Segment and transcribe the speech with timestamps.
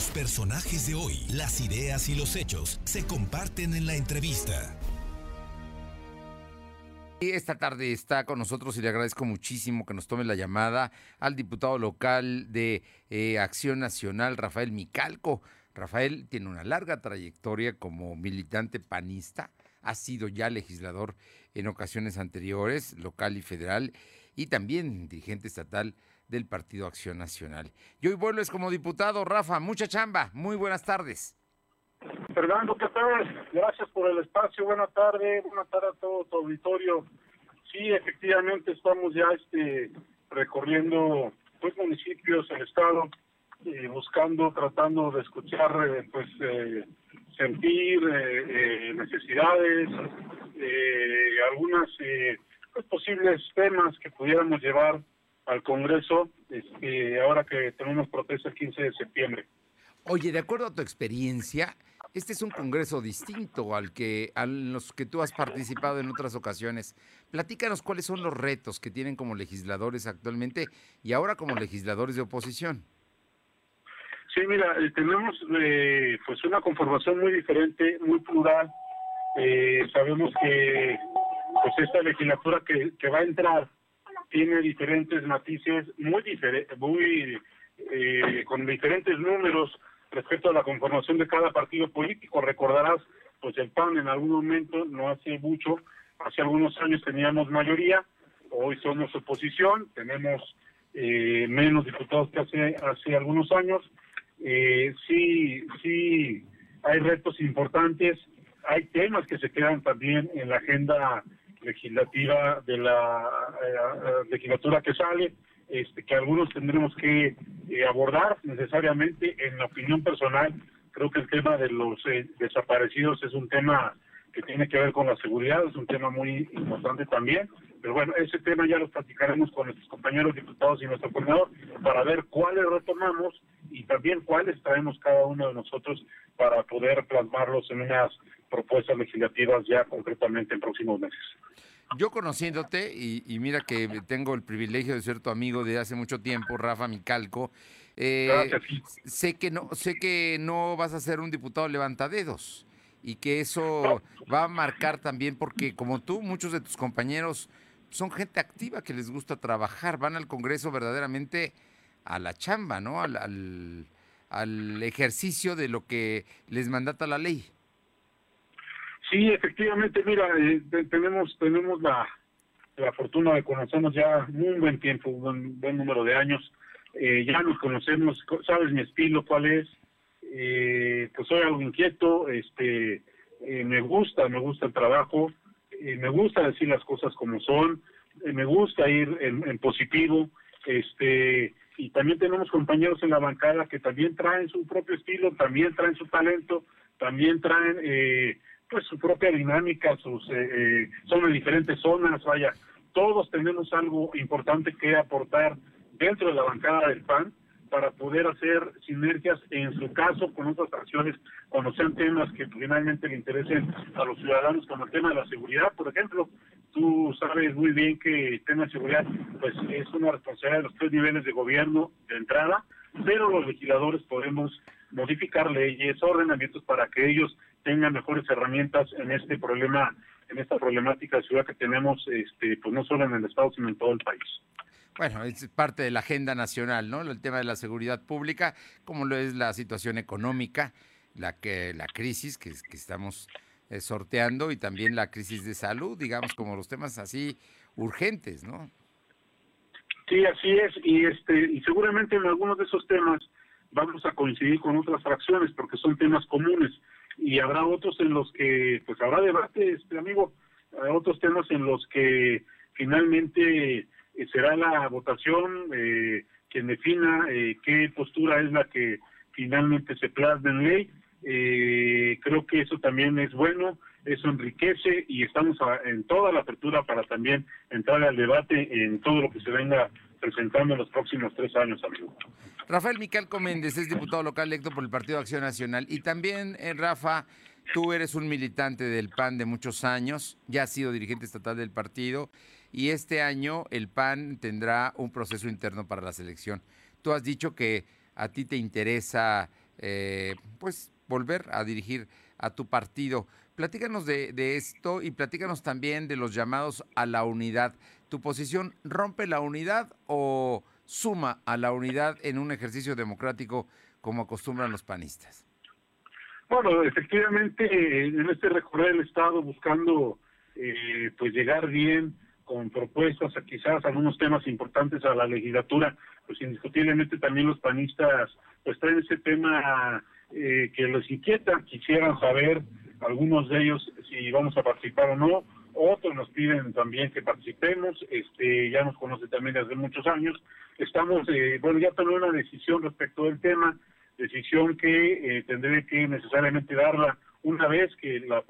[0.00, 4.74] Los personajes de hoy, las ideas y los hechos se comparten en la entrevista.
[7.20, 11.36] Esta tarde está con nosotros y le agradezco muchísimo que nos tome la llamada al
[11.36, 15.42] diputado local de eh, Acción Nacional, Rafael Micalco.
[15.74, 19.50] Rafael tiene una larga trayectoria como militante panista,
[19.82, 21.14] ha sido ya legislador
[21.52, 23.92] en ocasiones anteriores, local y federal,
[24.34, 25.94] y también dirigente estatal
[26.30, 27.72] del Partido Acción Nacional.
[28.00, 31.36] Y hoy vuelves como diputado, Rafa, mucha chamba, muy buenas tardes.
[32.32, 33.48] Fernando, ¿qué tal?
[33.52, 37.04] Gracias por el espacio, buenas tardes, buenas tardes a todo tu auditorio.
[37.70, 39.90] Sí, efectivamente estamos ya este
[40.30, 43.10] recorriendo pues municipios, el estado,
[43.66, 46.84] eh, buscando, tratando de escuchar, eh, pues eh,
[47.36, 49.88] sentir eh, necesidades,
[51.52, 51.90] algunas
[52.72, 55.00] pues, posibles temas que pudiéramos llevar
[55.50, 59.46] al Congreso este, ahora que tenemos protesta el 15 de septiembre.
[60.04, 61.76] Oye, de acuerdo a tu experiencia,
[62.14, 66.36] este es un congreso distinto al que a los que tú has participado en otras
[66.36, 66.94] ocasiones.
[67.32, 70.66] Platícanos cuáles son los retos que tienen como legisladores actualmente
[71.02, 72.84] y ahora como legisladores de oposición.
[74.32, 78.70] Sí, mira, eh, tenemos eh, pues una conformación muy diferente, muy plural.
[79.36, 80.96] Eh, sabemos que
[81.62, 83.68] pues esta legislatura que, que va a entrar
[84.30, 87.38] tiene diferentes matices muy diferentes, muy
[87.92, 89.70] eh, con diferentes números
[90.10, 92.40] respecto a la conformación de cada partido político.
[92.40, 93.00] Recordarás,
[93.40, 95.76] pues el PAN en algún momento, no hace mucho,
[96.18, 98.04] hace algunos años teníamos mayoría,
[98.50, 100.56] hoy somos oposición, tenemos
[100.94, 103.82] eh, menos diputados que hace hace algunos años.
[104.42, 106.44] Eh, sí, sí,
[106.82, 108.18] hay retos importantes,
[108.64, 111.24] hay temas que se quedan también en la agenda
[111.62, 113.28] legislativa de la
[113.62, 115.34] eh, legislatura que sale,
[115.68, 117.36] este, que algunos tendremos que
[117.68, 119.36] eh, abordar necesariamente.
[119.38, 120.52] En la opinión personal,
[120.92, 123.94] creo que el tema de los eh, desaparecidos es un tema
[124.32, 127.48] que tiene que ver con la seguridad, es un tema muy importante también.
[127.82, 131.48] Pero bueno, ese tema ya lo platicaremos con nuestros compañeros diputados y nuestro coordinador
[131.82, 133.40] para ver cuáles retomamos
[133.70, 136.04] y también cuáles traemos cada uno de nosotros
[136.36, 138.12] para poder plasmarlos en unas
[138.50, 141.18] propuestas legislativas ya concretamente en próximos meses.
[141.96, 146.20] Yo conociéndote, y, mira que tengo el privilegio de ser tu amigo de hace mucho
[146.20, 147.50] tiempo, Rafa Micalco,
[147.96, 148.50] eh,
[149.04, 152.64] sé que no, sé que no vas a ser un diputado levantadedos
[153.02, 154.02] y que eso
[154.32, 157.50] va a marcar también porque como tú, muchos de tus compañeros
[157.90, 161.54] son gente activa que les gusta trabajar, van al Congreso verdaderamente
[162.04, 163.02] a la chamba, ¿no?
[163.02, 163.86] Al, al,
[164.28, 167.50] al ejercicio de lo que les mandata la ley.
[169.10, 172.08] Sí, efectivamente, mira, eh, tenemos tenemos la,
[172.76, 176.52] la fortuna de conocernos ya un buen tiempo, un buen, número de años.
[176.94, 179.68] Eh, ya nos conocemos, sabes mi estilo, cuál es.
[180.32, 183.02] Eh, pues soy algo inquieto, este,
[183.40, 185.32] eh, me gusta, me gusta el trabajo,
[185.80, 187.82] me gusta decir las cosas como son,
[188.24, 190.30] me gusta ir en, en positivo,
[190.66, 195.74] este, y también tenemos compañeros en la bancada que también traen su propio estilo, también
[195.74, 196.64] traen su talento,
[196.98, 198.38] también traen eh,
[198.70, 202.52] pues su propia dinámica, sus eh, eh, son de diferentes zonas, vaya,
[202.92, 205.56] todos tenemos algo importante que aportar
[205.94, 207.32] dentro de la bancada del PAN
[207.68, 211.16] para poder hacer sinergias, en su caso, con otras acciones,
[211.48, 215.26] cuando sean temas que finalmente le interesen a los ciudadanos, como el tema de la
[215.26, 216.28] seguridad, por ejemplo.
[216.72, 219.04] Tú sabes muy bien que el tema de seguridad
[219.40, 222.64] pues es una responsabilidad de los tres niveles de gobierno de entrada,
[223.04, 224.52] pero los legisladores podemos
[224.90, 229.94] modificar leyes, ordenamientos para que ellos tengan mejores herramientas en este problema,
[230.28, 233.68] en esta problemática de ciudad que tenemos, este, pues no solo en el estado sino
[233.68, 234.22] en todo el país.
[234.98, 237.00] Bueno, es parte de la agenda nacional, ¿no?
[237.02, 238.54] El tema de la seguridad pública,
[238.84, 240.72] como lo es la situación económica,
[241.14, 243.28] la que la crisis que, que estamos
[243.70, 247.38] eh, sorteando y también la crisis de salud, digamos, como los temas así
[247.76, 248.70] urgentes, ¿no?
[250.08, 253.20] Sí, así es, y este y seguramente en algunos de esos temas
[253.70, 256.72] vamos a coincidir con otras fracciones porque son temas comunes
[257.20, 260.32] y habrá otros en los que pues habrá debate, este amigo,
[260.90, 262.44] otros temas en los que
[262.74, 263.86] finalmente eh,
[264.32, 268.98] será la votación eh, quien defina eh, qué postura es la que
[269.32, 270.90] finalmente se plasma en ley.
[271.22, 276.82] Eh, creo que eso también es bueno, eso enriquece y estamos en toda la apertura
[276.82, 279.90] para también entrar al debate en todo lo que se venga
[280.20, 282.14] presentando en los próximos tres años, amigo.
[282.68, 286.74] Rafael Miquel Coméndez es diputado local electo por el Partido Acción Nacional y también, eh,
[286.74, 287.26] Rafa,
[287.72, 291.70] tú eres un militante del PAN de muchos años, ya has sido dirigente estatal del
[291.70, 292.30] partido
[292.72, 296.62] y este año el PAN tendrá un proceso interno para la selección.
[297.02, 297.84] Tú has dicho que
[298.14, 302.08] a ti te interesa eh, pues volver a dirigir
[302.38, 303.26] a tu partido.
[303.54, 307.74] Platícanos de, de, esto y platícanos también de los llamados a la unidad.
[308.10, 313.68] ¿Tu posición rompe la unidad o suma a la unidad en un ejercicio democrático
[314.00, 315.46] como acostumbran los panistas?
[316.48, 320.18] Bueno, efectivamente, en este recorrer el Estado buscando
[320.56, 325.96] eh, pues llegar bien con propuestas, quizás algunos temas importantes a la legislatura,
[326.26, 328.28] pues indiscutiblemente también los panistas
[328.64, 330.02] pues traen ese tema
[330.32, 332.62] eh, que les inquieta, quisieran saber
[333.02, 335.44] algunos de ellos si vamos a participar o no,
[335.80, 340.40] otros nos piden también que participemos, este ya nos conoce también desde muchos años,
[340.78, 343.76] estamos, eh, bueno, ya tomé una decisión respecto del tema,
[344.18, 348.44] decisión que eh, tendré que necesariamente darla una vez que la,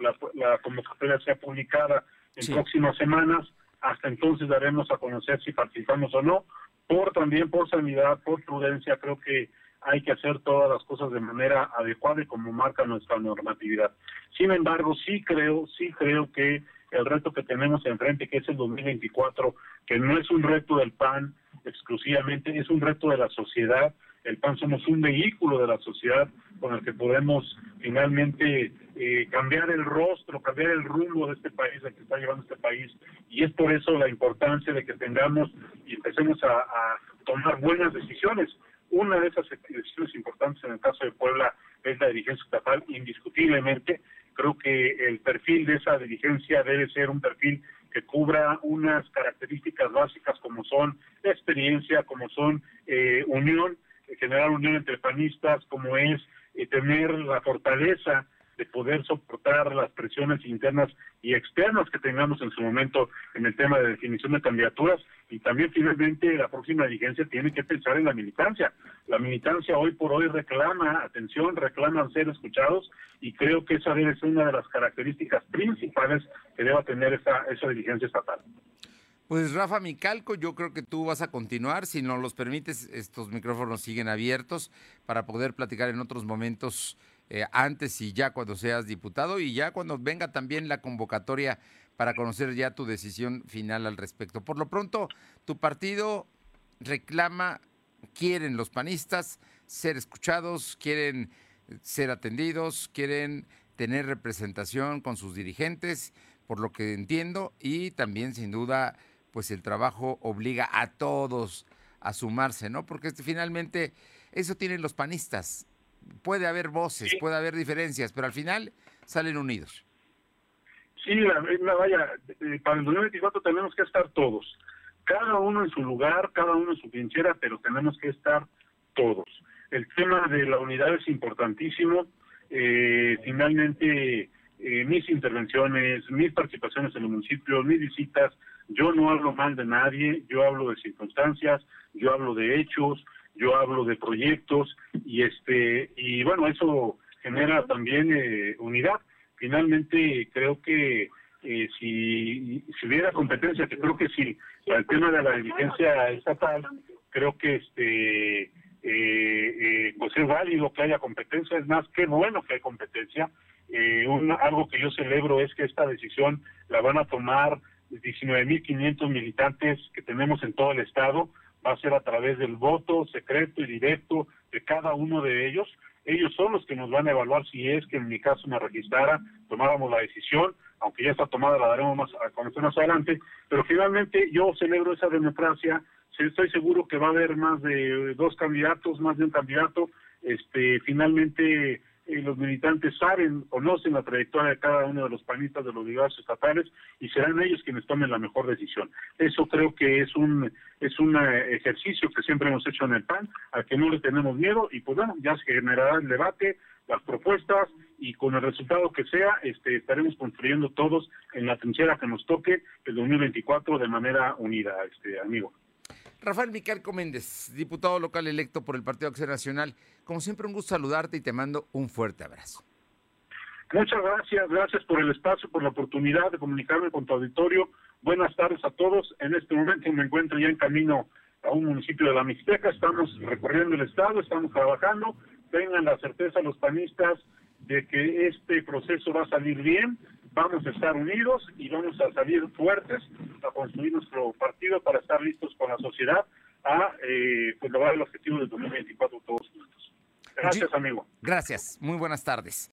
[0.00, 2.04] la, la convocatoria sea publicada
[2.36, 3.46] en próximas semanas,
[3.80, 6.44] hasta entonces daremos a conocer si participamos o no,
[6.88, 9.50] por también por sanidad, por prudencia, creo que
[9.84, 13.92] hay que hacer todas las cosas de manera adecuada y como marca nuestra normatividad.
[14.36, 18.56] Sin embargo, sí creo, sí creo que el reto que tenemos enfrente, que es el
[18.56, 19.54] 2024,
[19.86, 21.34] que no es un reto del PAN
[21.64, 23.94] exclusivamente, es un reto de la sociedad.
[24.22, 26.28] El PAN somos un vehículo de la sociedad
[26.60, 27.44] con el que podemos
[27.80, 32.42] finalmente eh, cambiar el rostro, cambiar el rumbo de este país, al que está llevando
[32.42, 32.90] este país.
[33.28, 35.50] Y es por eso la importancia de que tengamos
[35.84, 38.48] y empecemos a, a tomar buenas decisiones.
[38.94, 41.52] Una de esas decisiones importantes en el caso de Puebla
[41.82, 44.00] es la dirigencia estatal, indiscutiblemente.
[44.34, 47.60] Creo que el perfil de esa dirigencia debe ser un perfil
[47.92, 53.76] que cubra unas características básicas como son experiencia, como son eh, unión,
[54.20, 56.22] generar unión entre panistas, como es
[56.54, 60.90] eh, tener la fortaleza de poder soportar las presiones internas
[61.22, 65.38] y externas que tengamos en su momento en el tema de definición de candidaturas y
[65.40, 68.72] también finalmente la próxima dirigencia tiene que pensar en la militancia.
[69.06, 72.90] La militancia hoy por hoy reclama atención, reclama ser escuchados
[73.20, 76.22] y creo que esa debe ser una de las características principales
[76.56, 78.40] que deba tener esa, esa dirigencia estatal.
[79.26, 83.30] Pues Rafa Micalco, yo creo que tú vas a continuar, si nos los permites, estos
[83.30, 84.70] micrófonos siguen abiertos
[85.06, 86.98] para poder platicar en otros momentos
[87.30, 91.58] eh, antes y ya cuando seas diputado y ya cuando venga también la convocatoria
[91.96, 94.42] para conocer ya tu decisión final al respecto.
[94.42, 95.08] Por lo pronto,
[95.44, 96.26] tu partido
[96.80, 97.60] reclama,
[98.12, 101.30] quieren los panistas ser escuchados, quieren
[101.82, 106.12] ser atendidos, quieren tener representación con sus dirigentes,
[106.46, 108.96] por lo que entiendo, y también sin duda,
[109.30, 111.66] pues el trabajo obliga a todos
[112.00, 112.84] a sumarse, ¿no?
[112.84, 113.94] Porque este, finalmente
[114.32, 115.66] eso tienen los panistas,
[116.22, 118.72] puede haber voces, puede haber diferencias, pero al final
[119.04, 119.84] salen unidos.
[121.04, 121.40] Sí, la,
[121.74, 124.46] vaya, eh, para el 2024 tenemos que estar todos,
[125.04, 128.46] cada uno en su lugar, cada uno en su trinchera, pero tenemos que estar
[128.94, 129.28] todos.
[129.70, 132.06] El tema de la unidad es importantísimo.
[132.48, 138.32] Eh, finalmente, eh, mis intervenciones, mis participaciones en el municipio, mis visitas,
[138.68, 141.62] yo no hablo mal de nadie, yo hablo de circunstancias,
[141.92, 143.04] yo hablo de hechos,
[143.34, 149.00] yo hablo de proyectos y este y bueno eso genera también eh, unidad.
[149.36, 151.10] Finalmente creo que
[151.42, 156.66] eh, si, si hubiera competencia que creo que sí el tema de la diligencia estatal
[157.10, 158.50] creo que este
[158.86, 161.56] eh, eh, pues es válido que haya competencia.
[161.56, 163.30] Es más qué bueno que hay competencia.
[163.70, 164.06] Eh,
[164.42, 167.60] algo que yo celebro es que esta decisión la van a tomar
[167.90, 171.30] 19.500 militantes que tenemos en todo el estado
[171.64, 175.68] va a ser a través del voto secreto y directo de cada uno de ellos.
[176.04, 178.58] Ellos son los que nos van a evaluar si es que en mi caso me
[178.58, 183.18] registrara, tomáramos la decisión, aunque ya está tomada, la daremos más a conocer más adelante,
[183.48, 185.82] pero finalmente yo celebro esa democracia,
[186.18, 189.90] estoy seguro que va a haber más de dos candidatos, más de un candidato,
[190.22, 195.64] este finalmente eh, los militantes saben, conocen la trayectoria de cada uno de los panistas
[195.64, 196.66] de los diversos estatales
[197.00, 198.90] y serán ellos quienes tomen la mejor decisión.
[199.18, 203.04] Eso creo que es un es un eh, ejercicio que siempre hemos hecho en el
[203.04, 206.58] PAN, al que no le tenemos miedo y pues bueno, ya se generará el debate,
[206.88, 207.68] las propuestas
[207.98, 212.26] y con el resultado que sea, este, estaremos construyendo todos en la trinchera que nos
[212.26, 215.52] toque el 2024 de manera unida, este amigo.
[216.22, 219.74] Rafael Micalco Méndez, diputado local electo por el Partido Acción Nacional.
[220.04, 222.64] Como siempre, un gusto saludarte y te mando un fuerte abrazo.
[223.72, 227.70] Muchas gracias, gracias por el espacio, por la oportunidad de comunicarme con tu auditorio.
[228.02, 229.14] Buenas tardes a todos.
[229.18, 231.08] En este momento me encuentro ya en camino
[231.42, 232.70] a un municipio de la Mixteca.
[232.70, 235.16] Estamos recorriendo el estado, estamos trabajando.
[235.50, 237.18] Tengan la certeza los panistas
[237.60, 239.98] de que este proceso va a salir bien
[240.34, 243.02] vamos a estar unidos y vamos a salir fuertes
[243.42, 246.26] a construir nuestro partido para estar listos con la sociedad
[246.64, 249.92] a eh, pues, lograr el objetivo del 2024 todos juntos.
[250.36, 251.06] Gracias, amigo.
[251.22, 251.78] Gracias.
[251.80, 252.62] Muy buenas tardes.